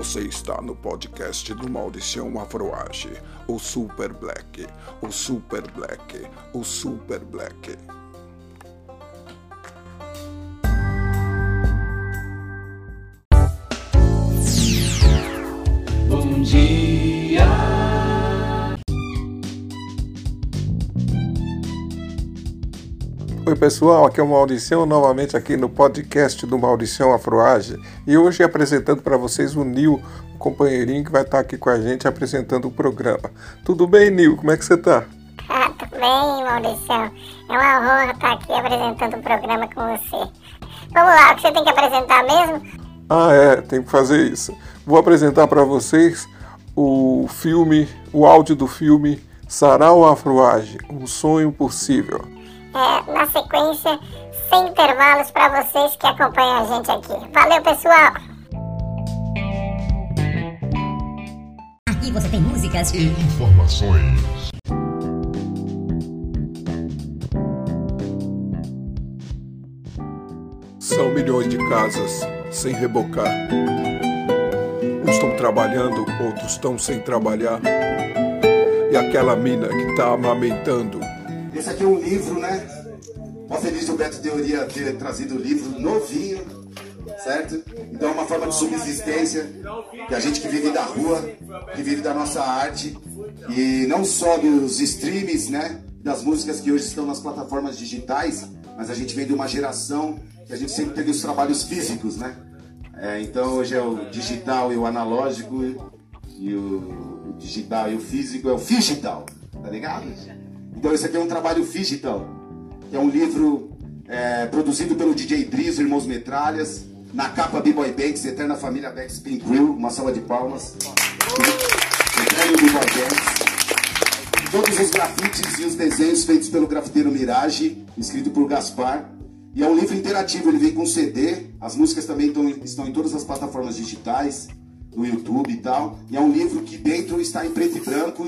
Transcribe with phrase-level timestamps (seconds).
[0.00, 3.12] Você está no podcast do Maldição Afroage,
[3.46, 4.66] o Super Black,
[5.02, 7.99] o Super Black, o Super Black.
[23.50, 28.44] Oi pessoal, aqui é o Mauricião, novamente aqui no podcast do Mauricião Afroage e hoje
[28.44, 30.00] apresentando para vocês o Nil,
[30.32, 33.28] o companheirinho que vai estar aqui com a gente apresentando o programa.
[33.64, 34.36] Tudo bem, Nil?
[34.36, 35.02] Como é que você tá?
[35.48, 37.10] Ah, tudo bem, Mauricião.
[37.48, 40.30] É uma honra estar aqui apresentando o programa com você.
[40.94, 42.62] Vamos lá, o que você tem que apresentar mesmo?
[43.08, 44.56] Ah, é, tem que fazer isso.
[44.86, 46.24] Vou apresentar para vocês
[46.76, 52.38] o filme, o áudio do filme Sarau Afroage, um sonho possível.
[52.72, 53.98] É, na sequência,
[54.48, 57.32] sem intervalos para vocês que acompanham a gente aqui.
[57.32, 58.12] Valeu, pessoal!
[61.88, 64.50] Aqui você tem músicas e informações.
[70.78, 72.20] São milhões de casas
[72.52, 73.26] sem rebocar.
[75.02, 77.60] Uns estão trabalhando, outros estão sem trabalhar.
[78.92, 81.09] E aquela mina que tá amamentando.
[81.60, 82.66] Esse aqui é um livro, né?
[83.46, 86.42] Mó feliz do Beto Teoria ter trazido o livro novinho,
[87.22, 87.62] certo?
[87.92, 89.46] Então é uma forma de subsistência
[90.08, 91.20] que a gente que vive da rua,
[91.76, 92.96] que vive da nossa arte
[93.50, 95.82] e não só dos streams, né?
[96.02, 100.18] Das músicas que hoje estão nas plataformas digitais, mas a gente vem de uma geração
[100.46, 102.36] que a gente sempre teve os trabalhos físicos, né?
[102.96, 105.62] É, então hoje é o digital e o analógico
[106.38, 109.26] e o, o digital e o físico é o digital,
[109.62, 110.39] tá ligado?
[110.76, 112.26] Então esse aqui é um trabalho digital,
[112.88, 113.70] que é um livro
[114.08, 119.38] é, produzido pelo DJ Driz, Irmãos Metralhas, na capa B-Boy Banks, Eterna Família Banks Pin
[119.38, 120.76] Crew, uma salva de palmas.
[122.26, 123.40] Eterno B-Boy Banks.
[124.50, 129.08] Todos os grafites e os desenhos feitos pelo grafiteiro Mirage, escrito por Gaspar.
[129.54, 132.92] E é um livro interativo, ele vem com CD, as músicas também estão, estão em
[132.92, 134.48] todas as plataformas digitais,
[134.94, 135.98] no YouTube e tal.
[136.10, 138.26] E é um livro que dentro está em preto e branco,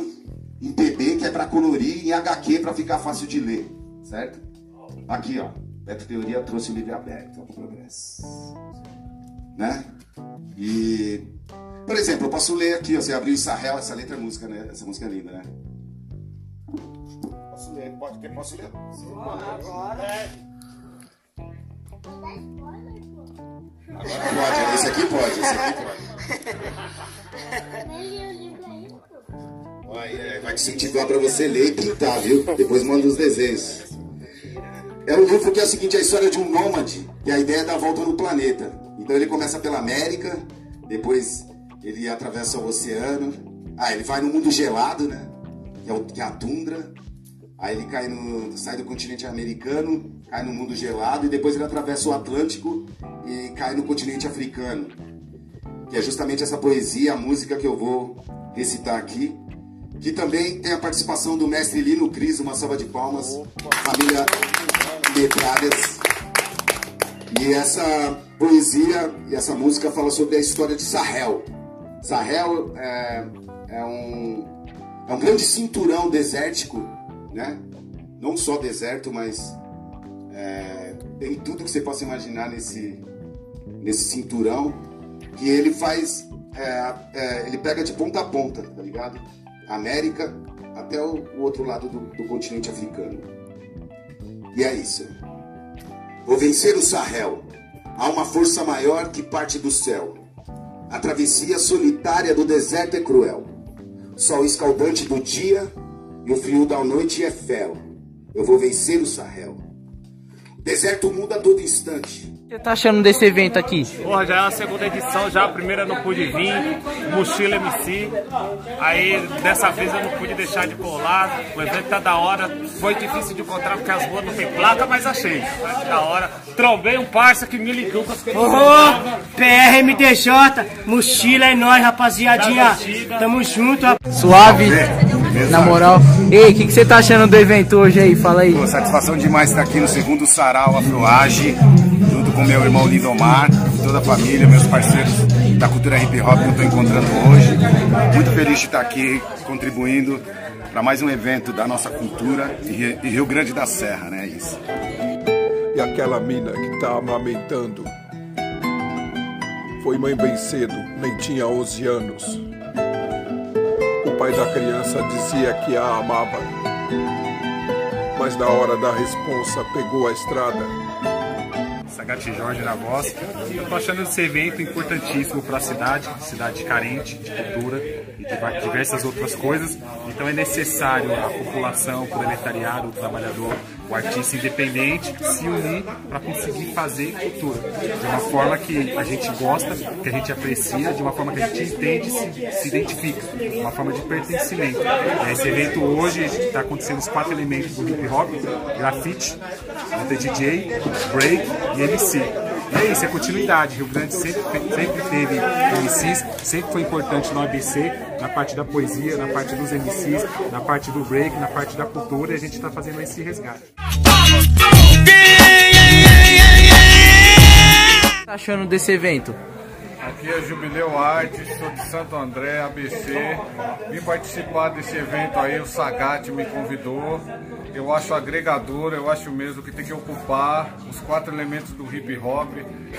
[0.62, 3.68] em PB, que é para colorir, e em HQ para ficar fácil de ler,
[4.04, 4.40] certo?
[5.08, 5.50] Aqui, ó,
[5.84, 8.22] Beto Teoria trouxe o livro aberto ao progresso.
[9.58, 9.84] Né?
[10.56, 11.26] E,
[11.84, 14.68] por exemplo, eu posso ler aqui, ó, você abriu Israel, essa letra é música, né?
[14.70, 15.42] Essa música é linda, né?
[17.50, 18.66] Posso ler, pode, quem posso ler?
[18.66, 19.58] Agora.
[23.88, 26.02] Agora pode, esse aqui pode, esse aqui pode.
[29.92, 32.42] Vai, te incentivar para você ler e pintar, viu?
[32.56, 33.82] Depois manda os desenhos.
[35.06, 37.38] É um livro que é o seguinte, é a história de um nômade, que a
[37.38, 38.72] ideia é dar volta no planeta.
[38.98, 40.38] Então ele começa pela América,
[40.88, 41.44] depois
[41.82, 43.34] ele atravessa o oceano,
[43.76, 45.28] ah, ele vai no mundo gelado, né?
[45.84, 46.94] Que é, o, que é a tundra.
[47.58, 51.64] Aí ele cai no, sai do continente americano, cai no mundo gelado e depois ele
[51.64, 52.86] atravessa o Atlântico
[53.26, 54.86] e cai no continente africano.
[55.90, 58.16] Que é justamente essa poesia, a música que eu vou
[58.54, 59.36] recitar aqui.
[60.02, 63.40] Que também tem a participação do mestre Lino Cris, uma salva de palmas,
[63.84, 64.26] família
[65.16, 66.00] Metralhas.
[67.40, 71.44] E essa poesia e essa música fala sobre a história de Sahel.
[72.02, 73.24] Sahel é,
[73.68, 74.66] é, um,
[75.08, 76.78] é um grande cinturão desértico,
[77.32, 77.56] né?
[78.20, 79.56] Não só deserto, mas
[80.34, 82.98] é, tem tudo que você possa imaginar nesse,
[83.80, 84.74] nesse cinturão.
[85.36, 89.20] Que ele faz, é, é, ele pega de ponta a ponta, tá ligado?
[89.68, 90.34] América
[90.74, 93.20] até o, outro lado do, do continente africano.
[94.56, 95.06] E é isso.
[96.26, 97.42] Vou vencer o Sahel.
[97.96, 100.14] Há uma força maior que parte do céu.
[100.90, 103.44] A travessia solitária do deserto é cruel.
[104.16, 105.70] Sol escaldante do dia
[106.26, 107.76] e o frio da noite é fel.
[108.34, 109.56] Eu vou vencer o Sahel.
[110.62, 112.22] O deserto muda a todo instante.
[112.44, 113.84] O que você tá achando desse evento aqui?
[114.00, 116.54] Porra, já é a segunda edição, já a primeira não pude vir,
[117.10, 118.08] mochila MC.
[118.78, 121.42] Aí dessa vez eu não pude deixar de colar.
[121.56, 122.48] O evento tá da hora.
[122.78, 125.40] Foi difícil de encontrar porque as ruas não tem placa, mas achei.
[125.40, 126.30] Tá da hora.
[126.54, 130.30] Trombei um parça que me ligou com as Ô, PRMDJ,
[130.86, 132.78] mochila é nóis, rapaziadinha.
[133.18, 134.14] Tamo junto, rapaz.
[134.14, 134.66] Suave,
[135.50, 136.00] na moral.
[136.30, 138.14] Ei, o que, que você tá achando do evento hoje aí?
[138.16, 138.52] Fala aí.
[138.54, 141.56] Pô, satisfação demais estar aqui no segundo Sarau Afroage,
[142.10, 143.48] junto com meu irmão Lindomar,
[143.82, 145.12] toda a família, meus parceiros
[145.58, 147.58] da cultura hip hop que eu estou encontrando hoje.
[148.14, 150.20] Muito feliz de estar aqui contribuindo
[150.72, 154.26] para mais um evento da nossa cultura e Rio Grande da Serra, né?
[154.26, 154.58] Isso.
[155.76, 157.84] E aquela mina que tá amamentando.
[159.82, 162.51] Foi mãe bem cedo, nem tinha 11 anos.
[164.04, 166.38] O pai da criança dizia que a amava,
[168.18, 170.58] mas na hora da responsa pegou a estrada.
[171.88, 173.14] Sagate Jorge na voz.
[173.54, 177.78] Eu tô achando esse evento importantíssimo para a cidade, cidade carente de cultura
[178.18, 179.78] e de diversas outras coisas.
[180.08, 183.54] Então é necessário a população, o proletariado, o trabalhador,
[183.92, 189.30] o artista independente se unir para conseguir fazer cultura de uma forma que a gente
[189.32, 193.20] gosta, que a gente aprecia, de uma forma que a gente entende, se, se identifica,
[193.60, 194.80] uma forma de pertencimento.
[195.30, 198.30] Esse evento hoje está acontecendo os quatro elementos do hip hop:
[198.78, 199.36] grafite,
[200.08, 200.80] DJ,
[201.12, 201.46] break
[201.76, 202.41] e MC.
[202.74, 203.76] É isso, é continuidade.
[203.76, 205.40] Rio Grande sempre, sempre teve
[205.82, 210.60] MCs, sempre foi importante no ABC, na parte da poesia, na parte dos MCs, na
[210.60, 213.62] parte do break, na parte da cultura, e a gente está fazendo esse resgate.
[218.24, 219.34] Tá achando desse evento?
[220.02, 223.38] Aqui é Jubileu Arte, sou de Santo André, ABC.
[223.88, 227.20] Vim participar desse evento aí, o Sagat me convidou.
[227.72, 232.18] Eu acho agregador, eu acho mesmo que tem que ocupar os quatro elementos do hip
[232.18, 232.50] hop,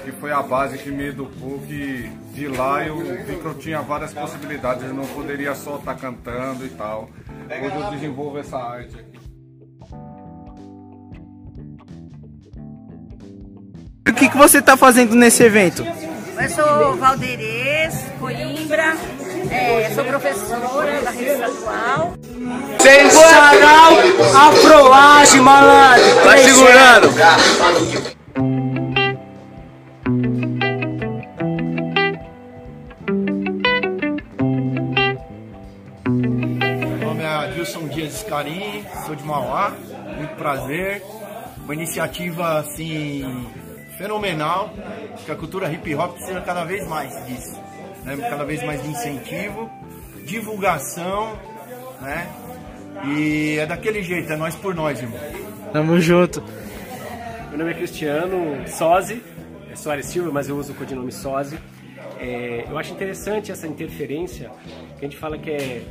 [0.06, 3.82] que foi a base que me educou, que de lá eu vi que eu tinha
[3.82, 7.10] várias possibilidades, eu não poderia só estar tá cantando e tal.
[7.50, 9.20] Hoje eu desenvolvo essa arte aqui.
[14.08, 15.84] O que, que você está fazendo nesse evento?
[16.36, 18.96] Eu sou Valderez Coimbra,
[19.52, 22.14] é, sou professora da rede estadual.
[22.80, 23.94] Sensacional
[24.48, 26.24] Afroage, malandro!
[26.24, 27.10] Tá segurando!
[36.90, 39.72] Meu nome é Adilson Dias Escarim, sou de Mauá,
[40.18, 41.04] muito prazer.
[41.64, 43.24] Uma iniciativa assim
[43.98, 44.74] fenomenal,
[45.26, 47.60] que a cultura hip hop precisa cada vez mais disso,
[48.04, 48.18] né?
[48.30, 49.70] cada vez mais de incentivo,
[50.26, 51.38] divulgação,
[52.02, 52.28] né?
[53.06, 55.20] E é daquele jeito, é nós por nós, irmão.
[55.72, 56.44] Tamo junto.
[57.50, 59.22] Meu nome é Cristiano Sozi,
[59.72, 61.58] é Soares Silva, mas eu uso o codinome Sozi.
[62.20, 64.52] É, eu acho interessante essa interferência,
[64.98, 65.82] que a gente fala que é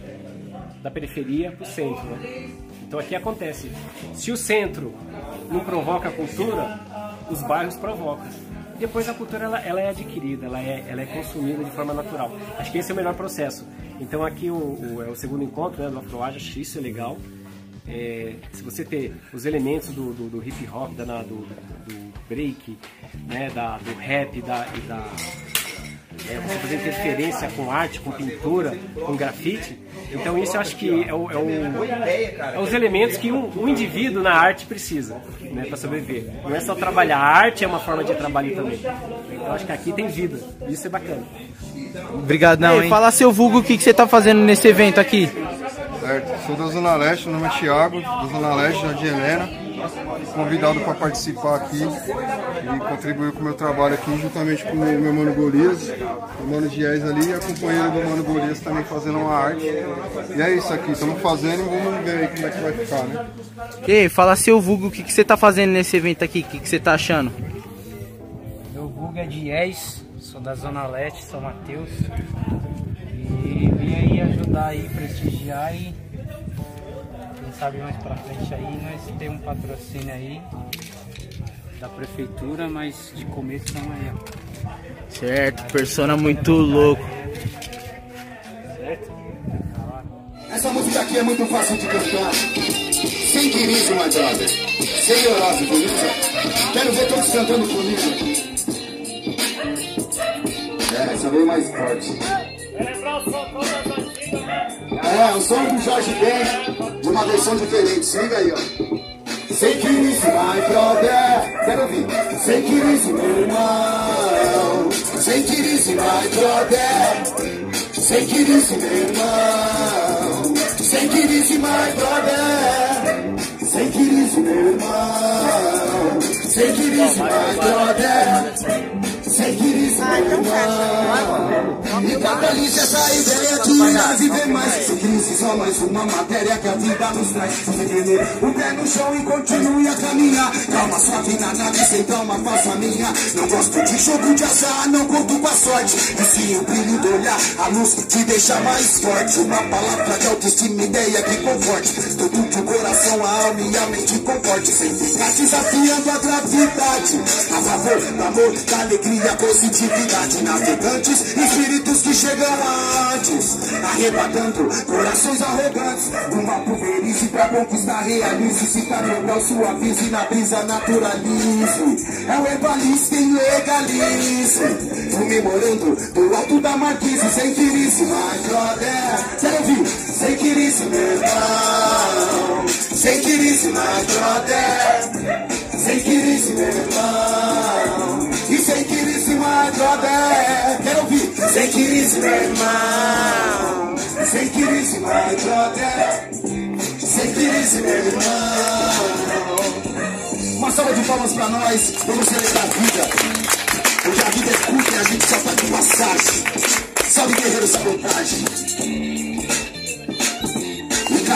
[0.83, 2.05] da periferia para o centro.
[2.05, 2.51] Né?
[2.87, 3.71] Então aqui acontece,
[4.15, 4.95] se o centro
[5.51, 6.81] não provoca a cultura,
[7.32, 8.26] os bairros provocam.
[8.79, 12.32] Depois a cultura ela, ela, é adquirida, ela é, ela é consumida de forma natural.
[12.58, 13.67] Acho que esse é o melhor processo.
[14.00, 17.17] Então aqui o, o é o segundo encontro né, do Afroage, acho isso é legal.
[17.87, 21.46] É, se você ter os elementos do, do, do hip hop, da, do,
[21.87, 22.79] do break,
[23.26, 25.05] né, da, do rap da, e da,
[26.29, 29.79] é, você fazer interferência com arte, com pintura, com grafite.
[30.12, 33.69] Então isso eu acho que é, o, é, o, é os elementos que um, um,
[33.69, 36.25] indivíduo na arte precisa né, para sobreviver.
[36.44, 38.79] Não é só trabalhar, a arte é uma forma de trabalho também.
[39.32, 40.38] Então acho que aqui tem vida,
[40.69, 41.23] isso é bacana.
[42.15, 45.31] Obrigado, não, Ei, Fala seu vulgo, o que, que você está fazendo nesse evento aqui?
[46.00, 49.72] Certo, sou da Zona Leste, meu nome é Thiago, da Zona Leste, Jardim Helena
[50.34, 55.12] convidado para participar aqui e contribuir com o meu trabalho aqui, juntamente com o meu
[55.12, 55.90] mano Golias,
[56.40, 59.64] o mano Gies ali e a companheira do mano Golias também fazendo uma arte.
[59.64, 63.02] E é isso aqui, estamos fazendo e vamos ver aí como é que vai ficar,
[63.05, 63.26] né?
[63.87, 66.40] E fala seu vulgo, o que, que você está fazendo nesse evento aqui?
[66.40, 67.32] O que, que você está achando?
[68.73, 71.91] Meu vulgo é Gies, sou da Zona Leste, São Mateus.
[73.44, 76.02] E vim aí ajudar aí, prestigiar e
[77.63, 80.43] sabe mais pra frente aí nós temos um patrocínio aí
[81.79, 84.17] da prefeitura, mas de começo estamos aí, ó.
[85.09, 87.05] Certo, persona muito louco.
[88.77, 89.13] Certo?
[90.51, 92.35] Essa música aqui é muito fácil de cantar.
[92.35, 94.49] Sem querismo, my brother.
[94.49, 96.07] Sem neurose, beleza?
[96.73, 98.03] Quero ver todos cantando comigo.
[100.99, 102.11] É, essa veio mais forte.
[102.75, 103.92] É,
[105.37, 108.05] o som do Jorge Ben, de uma versão diferente.
[108.05, 108.57] Se aí, ó.
[109.55, 111.65] Sei que isso, my brother.
[111.65, 112.07] Quero ouvir.
[112.43, 114.91] Sei que isso, meu irmão.
[115.21, 117.83] Sei que isso, my brother.
[117.93, 120.55] Sei que isso, meu irmão.
[120.79, 123.67] Sei que isso, my brother.
[123.71, 126.21] Sei que isso, meu irmão.
[126.49, 129.02] Sei que isso, my brother.
[129.32, 131.82] Sem querer ah, então fecha.
[132.03, 134.86] E capitaliza essa ideia de irá viver mais.
[134.86, 137.55] Sem crise, só mais uma matéria que a vida nos traz.
[137.65, 138.20] Você entender?
[138.43, 140.53] O pé no chão e continue a caminhar.
[140.70, 143.12] Calma, suave na nave, sem calma, faça a minha.
[143.34, 145.96] Não gosto de jogo de azar, não conto com a sorte.
[145.96, 149.39] E sim o brilho do olhar, a luz te deixa mais forte.
[149.39, 151.93] Uma palavra de autoestima, ideia que conforte.
[152.19, 154.69] Tudo que o coração, a alma e a mente comporte.
[154.69, 157.20] Sem ficar desafiando a gravidade.
[157.51, 162.48] A favor do amor, da alegria a positividade navegantes, espírito espíritos que chegam
[163.14, 166.10] antes, arrebatando corações arrogantes.
[166.32, 168.67] Uma pulverize pra conquistar, realize.
[168.67, 172.06] Se grau, suavize, na brisa naturalize.
[172.29, 174.60] É o herbalista quem legalize.
[175.10, 179.38] Comemorando do alto da marquise, sem quirice, brother.
[179.41, 182.69] Quero ouvir, sem quirice, meu irmão.
[182.69, 185.43] Sem quirice, my brother.
[185.79, 188.12] Sem quirice, meu irmão.
[189.63, 190.83] My brother.
[190.83, 191.31] Quero ouvir,
[191.71, 193.95] quirice, meu irmão.
[194.29, 196.29] Sem quirice, my brother.
[196.99, 198.23] Sem quirice, meu irmão.
[200.57, 201.93] Uma salva de palmas pra nós.
[202.05, 203.09] Vamos celebrar a vida.
[204.09, 206.43] Hoje a vida é curta e a gente só tá de passagem.
[207.09, 208.45] Salve guerreiro sabotagem.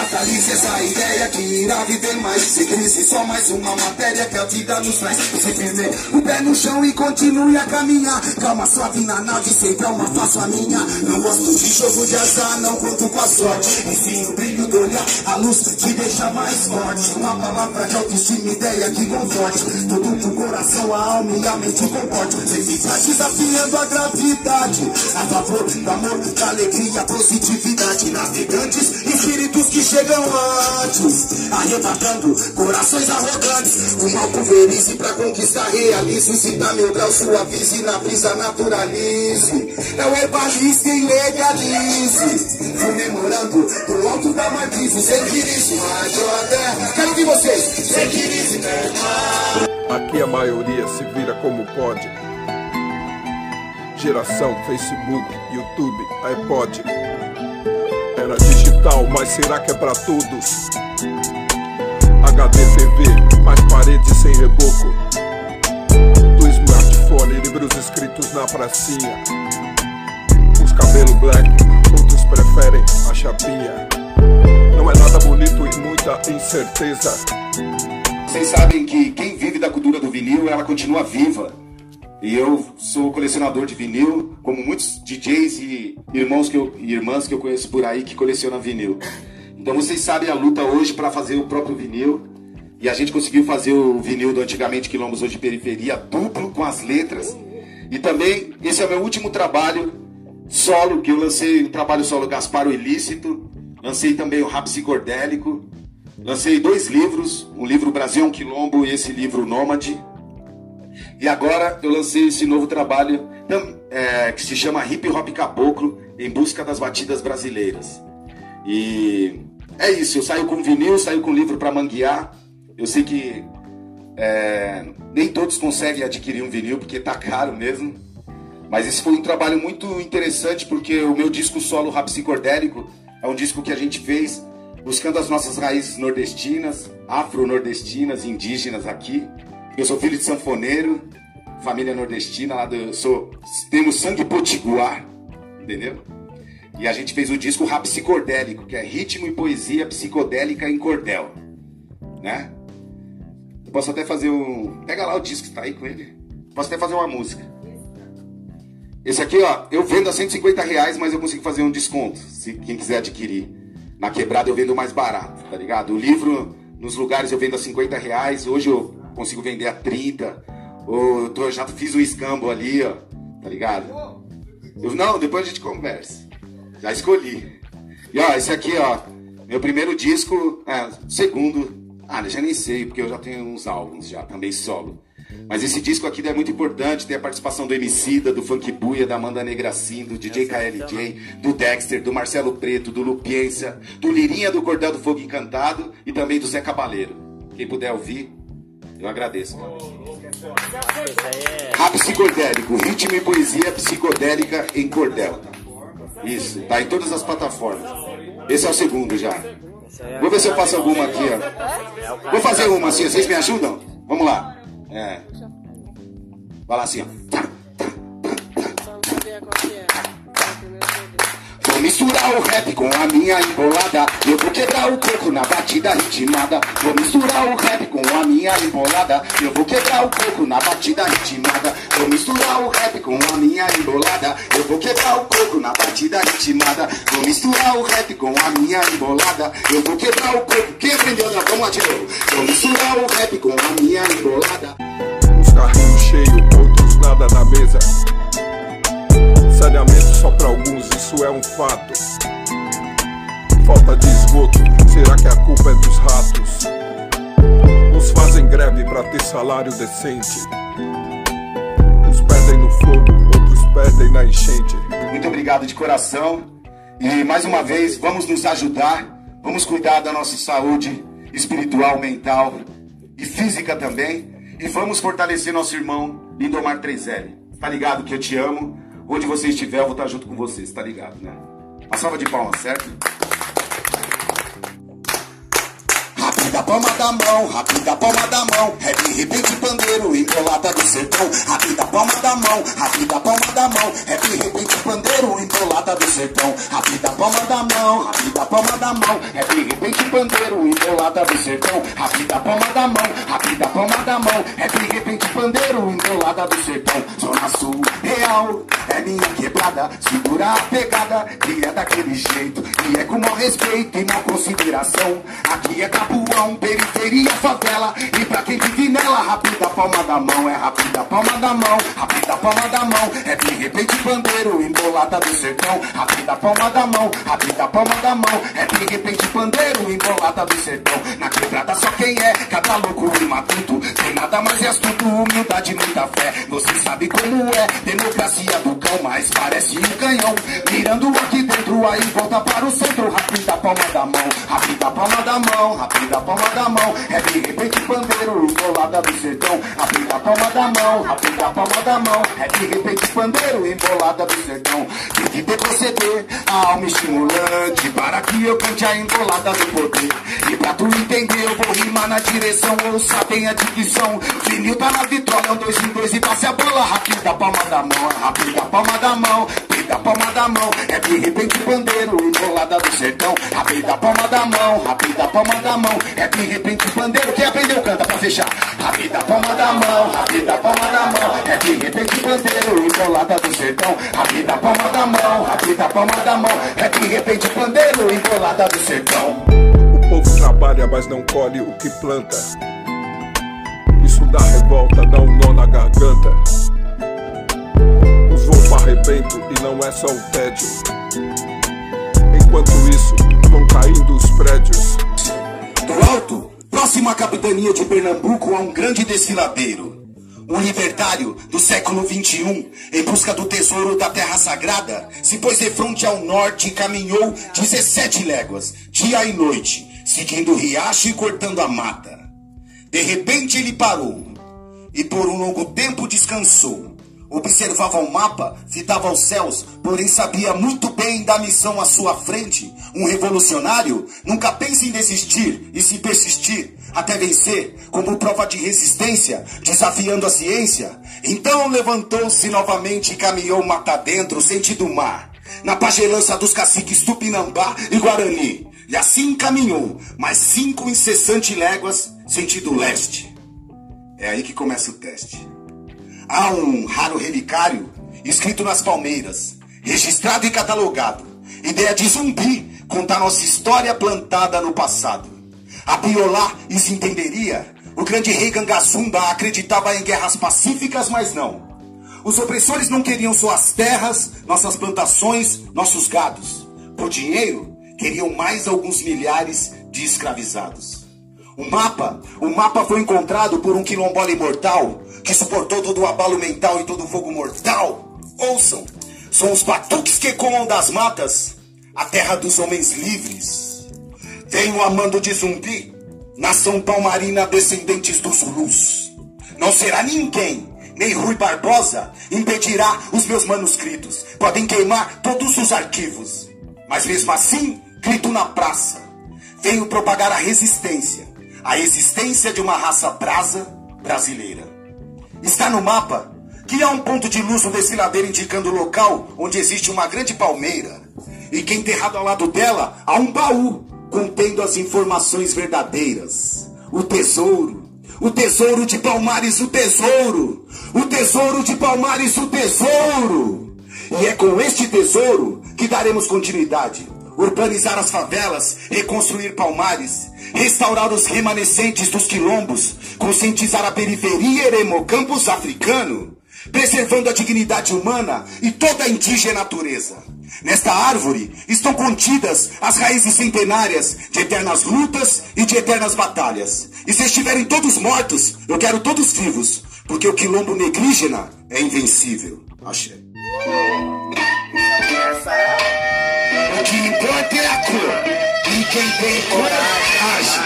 [0.07, 2.43] E catalice essa ideia que irá viver mais.
[2.43, 5.17] Sem crise, só mais uma matéria que a vida nos traz.
[5.17, 8.21] Você firme, o pé no chão e continue a caminhar.
[8.37, 10.79] Calma, suave na nave, sempre é uma faço a minha.
[10.79, 13.89] Não gosto de jogo de azar, não conto com a sorte.
[13.89, 17.11] Enfim, o brilho do olhar, a luz te deixa mais forte.
[17.17, 19.65] Uma palavra de autoestima, ideia que conforte.
[19.89, 22.37] Tudo pro coração, a alma e a mente comporte.
[22.37, 24.93] Você fica desafiando a gravidade.
[25.17, 28.11] A favor do amor, da alegria, positividade.
[28.11, 29.96] Navegantes, espíritos que chegam
[30.85, 33.97] antes, arrebatando corações arrogantes.
[34.01, 36.37] O mal pulverize pra conquistar, realize.
[36.37, 39.75] Se dá meu grau, suavize, na brisa naturalize.
[39.97, 42.57] É o herbalista e legalize.
[42.79, 46.93] Comemorando do alto da marquise, sem my brother.
[46.95, 48.67] Quero ouvir vocês, sem irmão.
[49.89, 52.07] Aqui a maioria se vira como pode.
[53.97, 56.83] Geração Facebook, YouTube, iPod.
[58.17, 60.69] Era digital, mas será que é pra todos?
[62.23, 64.95] HD TV, mais paredes sem reboco.
[66.39, 69.23] Do smartphone, livros escritos na pracinha.
[70.65, 71.49] Os cabelo black,
[71.99, 73.89] outros preferem a chapinha.
[74.77, 77.17] Não é nada bonito e muita incerteza.
[78.27, 81.66] Vocês sabem que quem vive da cultura do vinil, ela continua viva.
[82.23, 87.35] E eu sou colecionador de vinil, como muitos DJs e irmãos que eu, irmãs que
[87.35, 88.99] eu conheço por aí que colecionam vinil.
[89.57, 92.27] Então vocês sabem a luta hoje para fazer o próprio vinil.
[92.81, 96.83] E a gente conseguiu fazer o vinil do antigamente Quilombos hoje periferia duplo com as
[96.83, 97.37] letras.
[97.91, 99.93] E também esse é o meu último trabalho
[100.49, 103.51] solo que eu lancei, o trabalho solo Gaspar o Ilícito.
[103.83, 105.65] Lancei também o Rap Psicordélico.
[106.19, 110.01] Lancei dois livros, um livro Brasil é um Quilombo e esse livro Nômade.
[111.21, 113.29] E agora eu lancei esse novo trabalho
[113.91, 118.03] é, que se chama Hip Hop Caboclo em busca das batidas brasileiras.
[118.67, 119.41] E
[119.79, 122.37] é isso, eu saio com vinil, saio com livro para manguear.
[122.77, 123.45] Eu sei que
[124.17, 124.85] é,
[125.15, 127.95] nem todos conseguem adquirir um vinil porque tá caro mesmo.
[128.71, 132.91] Mas esse foi um trabalho muito interessante porque o meu disco solo Rap Psicordélico
[133.23, 134.45] é um disco que a gente fez
[134.85, 139.29] buscando as nossas raízes nordestinas, afro-nordestinas, indígenas aqui.
[139.77, 141.03] Eu sou filho de sanfoneiro,
[141.61, 143.31] família nordestina, lá do, sou,
[143.71, 145.07] temos sangue potiguar,
[145.61, 146.03] entendeu?
[146.79, 150.79] E a gente fez o disco Rap Psicordélico, que é ritmo e poesia psicodélica em
[150.79, 151.31] cordel,
[152.23, 152.51] né?
[153.67, 154.83] Eu posso até fazer um...
[154.87, 156.17] Pega lá o disco, tá aí com ele.
[156.55, 157.45] Posso até fazer uma música.
[159.05, 162.55] Esse aqui, ó, eu vendo a 150 reais, mas eu consigo fazer um desconto, se
[162.55, 163.47] quem quiser adquirir.
[163.99, 165.93] Na quebrada eu vendo mais barato, tá ligado?
[165.93, 170.45] O livro, nos lugares eu vendo a 50 reais, hoje eu consigo vender a 30.
[170.87, 172.93] Ou eu tô, já fiz um escambo ali, ó,
[173.43, 173.87] tá ligado?
[174.81, 176.29] Eu, não, depois a gente conversa.
[176.81, 177.61] Já escolhi.
[178.13, 179.01] E ó, esse aqui, ó,
[179.49, 181.85] meu primeiro disco, é, segundo.
[182.09, 185.03] Ah, já nem sei, porque eu já tenho uns álbuns já, também solo.
[185.49, 189.07] Mas esse disco aqui é muito importante, tem a participação do Emicida, do Funk Buia,
[189.07, 194.51] da Amanda Negracin, do DJ KLJ, do Dexter, do Marcelo Preto, do Lupiência, do Lirinha
[194.51, 197.17] do Cordel do Fogo Encantado e também do Zé Cabaleiro.
[197.57, 198.31] Quem puder ouvir,
[198.99, 199.57] eu agradeço.
[201.77, 205.41] Rap psicodélico, ritmo e poesia psicodélica em cordel.
[206.25, 207.91] Isso, tá em todas as plataformas.
[208.49, 209.35] Esse é o segundo já.
[210.21, 212.31] Vou ver se eu faço alguma aqui, ó.
[212.31, 213.81] Vou fazer uma assim, vocês me ajudam?
[214.07, 214.57] Vamos lá.
[214.91, 215.21] É.
[216.67, 217.56] Vai lá assim, ó.
[222.07, 224.07] Misturar o rap com a minha embolada.
[224.27, 226.61] Eu vou quebrar o coco na batida ritmada.
[226.83, 229.23] Vou misturar o rap com a minha embolada.
[229.43, 231.75] Eu vou quebrar o coco na batida ritmada.
[231.99, 234.37] Vou misturar o rap com a minha embolada.
[234.57, 236.89] Eu vou quebrar o coco na batida ritmada.
[237.13, 239.53] Vou misturar o rap com a minha embolada.
[239.71, 240.73] Eu vou quebrar o coco.
[240.79, 241.31] Quem aprendeu?
[241.33, 242.07] Não, vamos de novo.
[242.35, 244.77] Vou misturar o rap com a minha embolada.
[245.39, 248.16] Uns carrinhos cheios, outros nada na mesa.
[249.67, 251.93] Saneamento só para alguns isso é um fato.
[253.67, 256.67] Falta de esgoto, será que a culpa é dos ratos?
[257.93, 260.39] Uns fazem greve para ter salário decente.
[262.09, 264.77] Uns perdem no fogo, outros perdem na enchente.
[265.11, 266.45] Muito obrigado de coração.
[267.01, 269.05] E mais uma vez, vamos nos ajudar,
[269.43, 272.55] vamos cuidar da nossa saúde espiritual, mental
[273.19, 274.33] e física também.
[274.61, 277.35] E vamos fortalecer nosso irmão Lindomar 3L.
[277.61, 278.86] Tá ligado que eu te amo?
[279.09, 281.33] Onde você estiver, eu vou estar junto com vocês, tá ligado, né?
[281.87, 282.91] Uma salva de palmas, certo?
[286.19, 288.77] Rápida palma da mão, rápida palma da mão.
[288.81, 291.31] É de repente pandeiro, embolada do sertão.
[291.47, 293.93] Rápida palma da mão, rápida palma da mão.
[294.07, 296.55] É de repente pandeiro, embolada do sertão.
[296.71, 299.21] Rápida palma da mão, rápida palma da mão.
[299.35, 301.83] É de repente pandeiro, embolada do sertão.
[301.97, 304.45] Rápida palma da mão, rápida palma da mão.
[304.57, 307.05] É de repente pandeiro, embolada do sertão.
[307.21, 307.81] Zona Sul,
[308.89, 309.91] é minha quebrada.
[310.01, 311.27] Segura a pegada,
[311.63, 312.63] é daquele jeito.
[312.91, 315.23] E é com maior respeito e maior consideração.
[315.49, 317.95] Aqui é Tabuão, periferia, favela.
[317.99, 320.49] E pra quem vive nela, rápida palma da mão.
[320.49, 323.11] É rápida palma da mão, rápida palma da mão.
[323.25, 325.81] É de repente pandeiro, embolada do sertão.
[325.95, 328.43] Rápida palma da mão, rápida palma da mão.
[328.55, 331.01] É de repente pandeiro, embolada do sertão.
[331.19, 333.81] Na quebrada só quem é, cada louco e matuto.
[333.81, 336.35] Tem nada mais é astuto, humildade, muita fé.
[336.49, 340.35] Você sabe como é, democracia do cão, mas parece um canhão.
[340.71, 343.11] Mirando aqui dentro, aí volta para o centro.
[343.11, 346.95] Rápida palma da mão, rápida palma da mão, rápida palma da mão.
[347.11, 349.61] É de repente pandeiro, embolada do sertão.
[349.79, 352.23] Rápida palma da mão, rápida palma da mão.
[352.41, 354.87] É de repente pandeiro, embolada do sertão.
[355.15, 357.91] Tem que ter proceder, a alma estimulante.
[357.91, 360.09] Para que eu cante a embolada do poder.
[360.51, 362.77] E pra tu entender, eu vou rimar na direção.
[362.93, 364.21] Ouça bem a dicção.
[364.45, 366.85] Vinil tá na vitória, um dois em dois e passe a bola.
[366.85, 369.47] Rápida palma da mão, rápida palma da mão.
[369.87, 373.35] Rápida palma da mão, é de repente pandeiro, embolada do sertão.
[373.55, 375.99] Rápida palma da mão, rápida palma da mão.
[376.17, 378.49] É de repente pandeiro, quem aprendeu canta pra fechar.
[378.81, 381.37] Rápida palma da mão, rápida palma da mão.
[381.47, 383.97] É de repente pandeiro, embolada do sertão.
[384.15, 386.61] Rápida palma da mão, rápida palma da mão.
[386.77, 389.45] É de repente pandeiro, embolada do sertão.
[389.95, 392.37] O povo trabalha, mas não colhe o que planta.
[394.05, 396.66] Isso dá revolta, dá um nó na garganta.
[398.75, 400.67] Arrebento e não é só o tédio.
[402.35, 403.15] Enquanto isso,
[403.51, 404.97] vão caindo os prédios.
[405.87, 410.05] Do alto, próximo à capitania de Pernambuco, há um grande desfiladeiro.
[410.49, 415.71] Um libertário do século XXI, em busca do tesouro da terra sagrada, se pôs de
[415.71, 421.61] fronte ao norte e caminhou 17 léguas, dia e noite, seguindo o riacho e cortando
[421.61, 422.17] a mata.
[422.91, 424.25] De repente ele parou
[424.95, 426.96] e por um longo tempo descansou.
[427.29, 432.73] Observava o mapa, fitava os céus, porém sabia muito bem da missão à sua frente.
[432.95, 439.45] Um revolucionário nunca pensa em desistir e se persistir até vencer, como prova de resistência,
[439.63, 440.99] desafiando a ciência.
[441.23, 445.31] Então levantou-se novamente e caminhou mata dentro, sentido mar,
[445.63, 448.67] na pagelança dos caciques Tupinambá e Guarani.
[448.89, 453.35] E assim caminhou, mais cinco incessantes léguas, sentido leste.
[454.19, 455.47] É aí que começa o teste.
[456.29, 457.89] Há um raro relicário
[458.25, 461.25] escrito nas palmeiras, registrado e catalogado.
[461.63, 465.29] Ideia de zumbi, contar nossa história plantada no passado.
[465.87, 467.75] A Biolá isso entenderia.
[467.97, 471.65] O grande rei Gangazumba acreditava em guerras pacíficas, mas não.
[472.25, 476.67] Os opressores não queriam suas terras, nossas plantações, nossos gados.
[476.97, 481.07] Por dinheiro, queriam mais alguns milhares de escravizados.
[481.57, 486.39] O mapa, o mapa foi encontrado por um quilombola imortal que suportou todo o abalo
[486.39, 488.17] mental e todo o fogo mortal.
[488.39, 488.87] Ouçam,
[489.31, 491.57] são os batuques que ecoam das matas,
[491.97, 493.89] a terra dos homens livres.
[494.47, 495.93] Venho amando de zumbi,
[496.39, 499.11] nação palmarina, descendentes dos Zulus.
[499.59, 504.25] Não será ninguém, nem Rui Barbosa, impedirá os meus manuscritos.
[504.39, 506.49] Podem queimar todos os arquivos,
[506.89, 509.03] mas mesmo assim, grito na praça.
[509.61, 511.27] Venho propagar a resistência,
[511.65, 513.67] a existência de uma raça brasa
[514.05, 514.66] brasileira.
[515.43, 516.33] Está no mapa
[516.67, 520.35] que há um ponto de luz no desfiladeiro indicando o local onde existe uma grande
[520.35, 521.01] palmeira.
[521.53, 526.71] E que enterrado ao lado dela há um baú contendo as informações verdadeiras.
[526.91, 527.87] O tesouro.
[528.21, 530.67] O tesouro de Palmares, o tesouro.
[530.95, 533.77] O tesouro de Palmares, o tesouro.
[534.11, 537.07] E é com este tesouro que daremos continuidade.
[537.37, 546.37] Urbanizar as favelas, reconstruir Palmares, restaurar os remanescentes dos quilombos, conscientizar a periferia Eremocampus africano,
[546.73, 550.17] preservando a dignidade humana e toda a indígena natureza.
[550.63, 556.89] Nesta árvore estão contidas as raízes centenárias de eternas lutas e de eternas batalhas.
[557.07, 562.65] E se estiverem todos mortos, eu quero todos vivos, porque o quilombo negrígena é invencível.
[562.85, 563.15] Axé.
[566.89, 568.25] Que importa é a cor.
[568.73, 570.63] E quem tem coragem,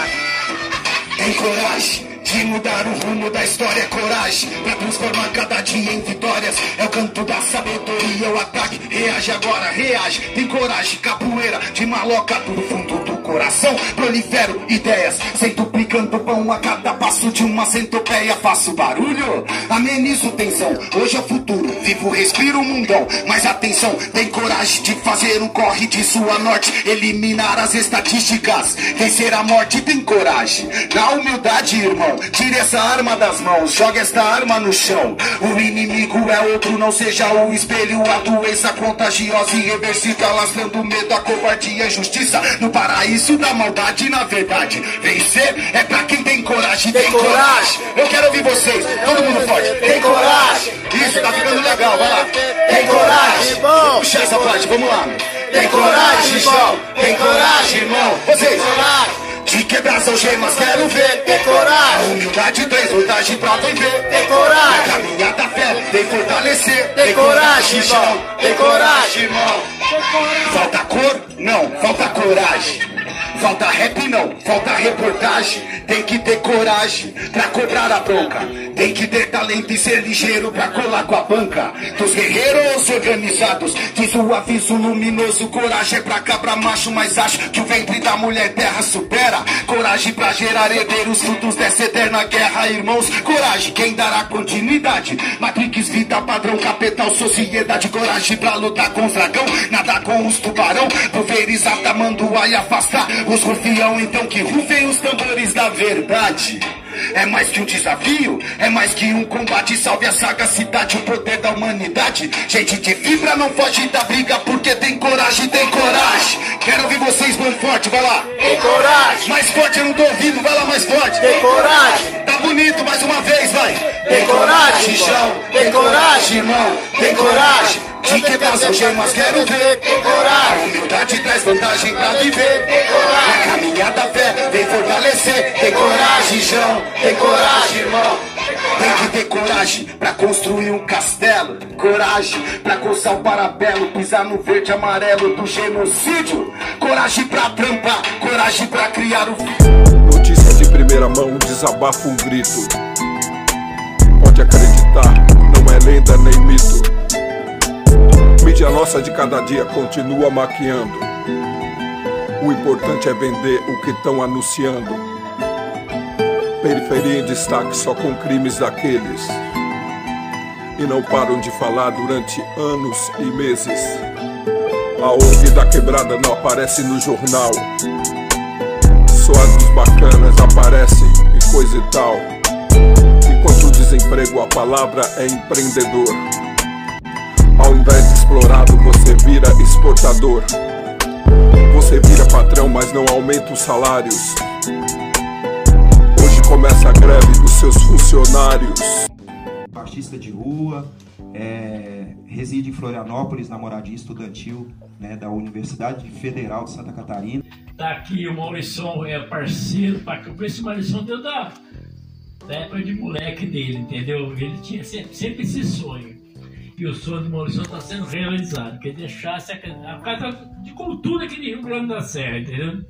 [1.17, 6.55] tem coragem de mudar o rumo da história, coragem pra transformar cada dia em vitórias.
[6.77, 8.79] É o canto da sabedoria, o ataque.
[8.89, 10.21] Reage agora, reage.
[10.33, 13.75] Tem coragem, capoeira de maloca do fundo do coração.
[13.95, 18.35] Prolifero ideias, sem duplicando pão a cada passo de uma centopeia.
[18.35, 20.71] Faço barulho, amenizo tensão.
[20.95, 23.07] Hoje é o futuro, vivo, respiro o mundão.
[23.27, 26.71] Mas atenção, tem coragem de fazer um corre de sua norte.
[26.85, 29.81] Eliminar as estatísticas, vencer a morte.
[29.81, 32.19] Tem coragem, na humildade, irmão.
[32.31, 35.17] Tire essa arma das mãos, jogue esta arma no chão.
[35.41, 38.01] O inimigo é outro, não seja o espelho.
[38.09, 42.41] A doença contagiosa e irreversível, alastrando medo, a covardia e a injustiça.
[42.59, 44.79] No paraíso da maldade, na verdade.
[45.01, 47.81] Vencer é pra quem tem coragem, tem, coragem.
[47.95, 49.69] Eu quero ouvir vocês, todo mundo forte.
[49.79, 50.73] Tem coragem.
[50.93, 52.25] Isso, tá ficando legal, vai lá.
[52.69, 53.55] Tem coragem.
[53.99, 55.07] Puxa essa parte, vamos lá.
[55.51, 56.79] Tem coragem, irmão.
[56.95, 58.19] Tem coragem, irmão.
[58.25, 58.61] Vocês.
[59.51, 62.11] De quebrar as algemas, quero ver coragem.
[62.13, 64.79] Humildade traz vantagem pra viver coragem.
[64.79, 68.25] A caminhada fé vem fortalecer coragem, irmão.
[68.55, 69.63] coragem, irmão.
[70.53, 71.21] Falta cor?
[71.37, 72.90] Não, falta coragem
[73.41, 75.63] Falta rap não, falta reportagem.
[75.87, 78.39] Tem que ter coragem pra cobrar a bronca.
[78.75, 81.73] Tem que ter talento e ser ligeiro pra colar com a banca.
[81.97, 85.47] Dos guerreiros organizados Diz o aviso luminoso.
[85.47, 89.39] Coragem é pra cabra macho Mas acho que o ventre da mulher terra supera.
[89.65, 93.09] Coragem pra gerar herdeiros Frutos dessa eterna guerra, irmãos.
[93.21, 95.17] Coragem, quem dará continuidade?
[95.39, 97.89] Matrix, vida, padrão, capital, sociedade.
[97.89, 100.87] Coragem pra lutar com os dragão Nada com os tubarão.
[101.11, 106.59] Pulverizar, tamanduá e afastar os rufião, então que rufem os tambores da verdade.
[107.13, 109.77] É mais que um desafio, é mais que um combate.
[109.77, 112.29] Salve a sagacidade, o poder da humanidade.
[112.47, 116.39] Gente de fibra não foge da briga porque tem coragem, tem coragem.
[116.59, 118.25] Quero ouvir vocês bem forte, vai lá.
[118.37, 119.29] Tem coragem.
[119.29, 121.21] Mais forte eu não tô ouvindo, vai lá mais forte.
[121.21, 122.11] Tem coragem.
[122.25, 123.73] Tá bonito mais uma vez, vai.
[124.09, 125.31] Tem coragem, chão.
[125.53, 126.77] Tem coragem, irmão.
[126.99, 127.90] Tem coragem.
[128.03, 129.79] De quebrar as algemas, quero ver.
[130.03, 132.67] A humildade traz vantagem pra viver.
[133.15, 135.53] A caminhada fé vem fortalecer.
[135.59, 136.81] Tem coragem, João.
[137.01, 138.19] Tem coragem, irmão.
[138.79, 141.57] Tem que ter coragem pra construir um castelo.
[141.77, 143.87] Coragem pra coçar o parabelo.
[143.87, 146.53] Pisar no verde amarelo do genocídio.
[146.79, 148.01] Coragem pra trampar.
[148.19, 149.35] Coragem pra criar o
[150.13, 152.67] Notícia de primeira mão, desabafo um grito.
[154.23, 155.13] Pode acreditar,
[155.53, 157.00] não é lenda nem mito.
[158.43, 160.99] Mídia nossa de cada dia continua maquiando.
[162.43, 164.95] O importante é vender o que estão anunciando.
[166.61, 169.27] Periferia em destaque só com crimes daqueles.
[170.79, 173.79] E não param de falar durante anos e meses.
[175.01, 177.51] A ONG da quebrada não aparece no jornal.
[179.07, 182.15] Só as dos bacanas aparecem e coisa e tal.
[183.29, 186.07] Enquanto o desemprego, a palavra é empreendedor.
[187.63, 190.43] Ao invés explorado, você vira exportador.
[191.73, 194.35] Você vira patrão, mas não aumenta os salários.
[196.23, 198.79] Hoje começa a greve dos seus funcionários.
[199.75, 200.89] Artista de rua,
[201.33, 207.43] é, reside em Florianópolis, na moradia estudantil né, da Universidade Federal de Santa Catarina.
[207.75, 211.51] Tá aqui, o Maurício é parceiro, pra, eu conheço o Maurício desde a
[212.47, 214.33] da época de moleque dele, entendeu?
[214.37, 216.20] Ele tinha sempre, sempre esse sonho.
[216.77, 220.31] E o sonho do Maurício está sendo realizado, que é deixasse a, a casa
[220.63, 222.85] de cultura aqui de Rio Grande da Serra, entendeu?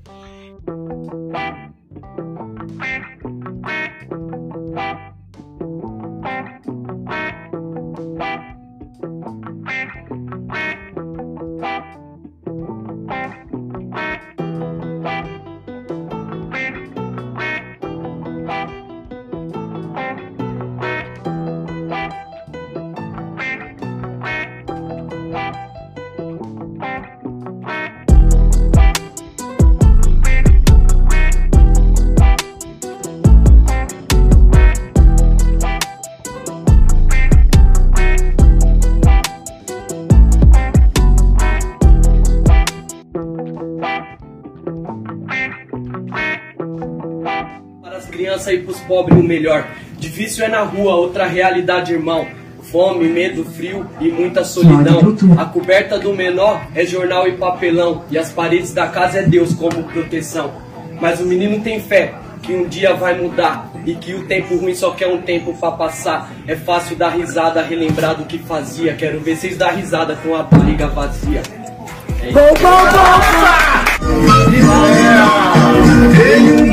[48.91, 49.67] Para e para pobres o melhor.
[49.97, 52.27] Difícil é na rua, outra realidade, irmão.
[52.63, 55.15] Fome, medo, frio e muita solidão.
[55.37, 58.03] A coberta do menor é jornal e papelão.
[58.11, 60.51] E as paredes da casa é Deus como proteção.
[60.99, 63.71] Mas o menino tem fé que um dia vai mudar.
[63.85, 66.31] E que o tempo ruim só quer um tempo pra passar.
[66.47, 68.93] É fácil dar risada, relembrar do que fazia.
[68.93, 71.41] Quero ver vocês dar risada com a barriga vazia.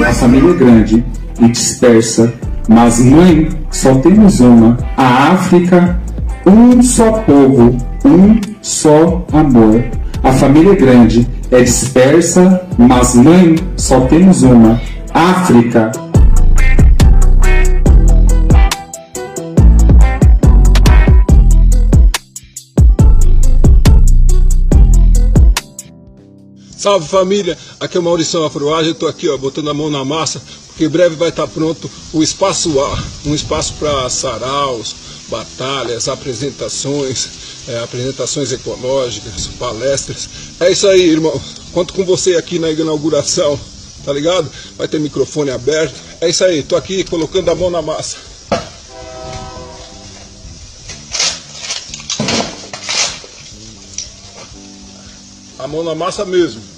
[0.06, 1.04] A família é grande
[1.40, 2.32] e dispersa,
[2.68, 4.76] mas mãe só temos uma.
[4.96, 6.00] A África,
[6.46, 9.84] um só povo, um só amor.
[10.22, 14.80] A família é grande, é dispersa, mas mãe só temos uma.
[15.14, 15.90] África.
[26.78, 30.04] Salve família, aqui é o Maurição Afroage, eu estou aqui ó, botando a mão na
[30.04, 30.40] massa,
[30.84, 34.94] em breve vai estar pronto o Espaço A, um espaço para saraus,
[35.28, 37.28] batalhas, apresentações,
[37.68, 40.28] é, apresentações ecológicas, palestras.
[40.60, 41.40] É isso aí, irmão.
[41.72, 43.58] Conto com você aqui na inauguração,
[44.04, 44.50] tá ligado?
[44.76, 45.94] Vai ter microfone aberto.
[46.20, 48.16] É isso aí, tô aqui colocando a mão na massa.
[55.58, 56.77] A mão na massa mesmo.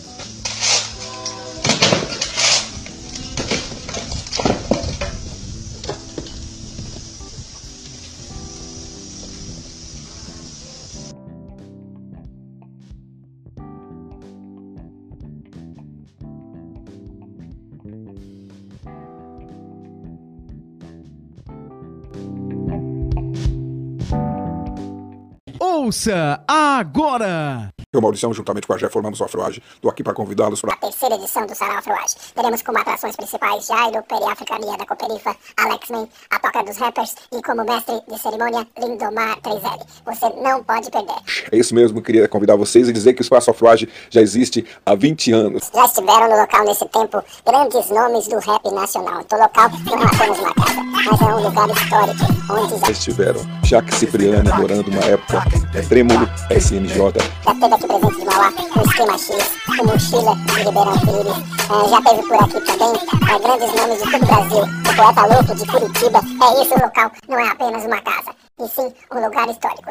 [26.00, 27.70] Ouça agora!
[27.92, 29.60] Eu, Mauricião, juntamente com a Jé, formamos o Afroage.
[29.74, 32.14] Estou aqui para convidá-los para a terceira edição do Sarau Afroage.
[32.36, 37.42] Teremos como atrações principais Jairo, Periafricania da Coperifa, Alex Man, a Toca dos Rappers e
[37.42, 39.84] como mestre de cerimônia, Lindomar 3L.
[40.06, 41.16] Você não pode perder.
[41.50, 44.94] É isso mesmo, queria convidar vocês e dizer que o Espaço Afroage já existe há
[44.94, 45.68] 20 anos.
[45.74, 49.20] Já estiveram no local nesse tempo grandes nomes do rap nacional.
[49.32, 53.40] O local não é apenas uma casa, mas é um lugar histórico onde já estiveram
[53.64, 55.42] Jaque Cipriano adorando uma época,
[55.74, 56.98] é Trêmulo, SNJ.
[57.44, 59.30] Já teve aqui presente de Mauá, o Esquema X,
[59.68, 61.60] o Mochila de Ribeirão Pires.
[61.70, 64.64] É, já teve por aqui também é, grandes nomes de todo o Brasil.
[64.64, 66.18] O Poeta Louco de Curitiba.
[66.18, 69.90] É isso, o local não é apenas uma casa e sim um lugar histórico.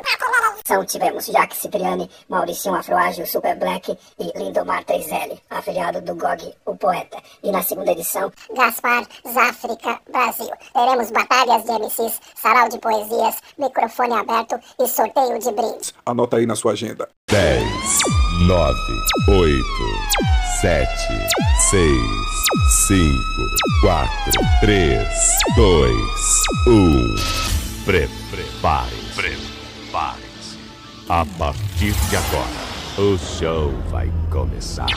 [0.66, 6.54] São tivemos Jaque Cipriani, Mauricinho Afroage, o Super Black e Lindomar 3L, afiliado do GOG,
[6.66, 7.18] o poeta.
[7.44, 10.52] E na segunda edição, Gaspar Záfrica Brasil.
[10.74, 15.94] Teremos batalhas de MCs, sarau de poesias, microfone aberto e sorteio de brindes.
[16.06, 17.10] Anota aí na sua agenda.
[17.30, 17.64] 10,
[18.48, 18.80] 9,
[19.30, 19.64] 8,
[20.62, 20.88] 7,
[21.70, 21.92] 6,
[22.88, 23.18] 5,
[23.82, 24.10] 4,
[24.62, 25.08] 3,
[25.56, 25.96] 2,
[26.68, 27.40] 1.
[28.40, 29.16] Prepare-se.
[29.16, 30.58] Prepare-se.
[31.10, 32.48] A partir de agora,
[32.98, 34.88] o show vai começar.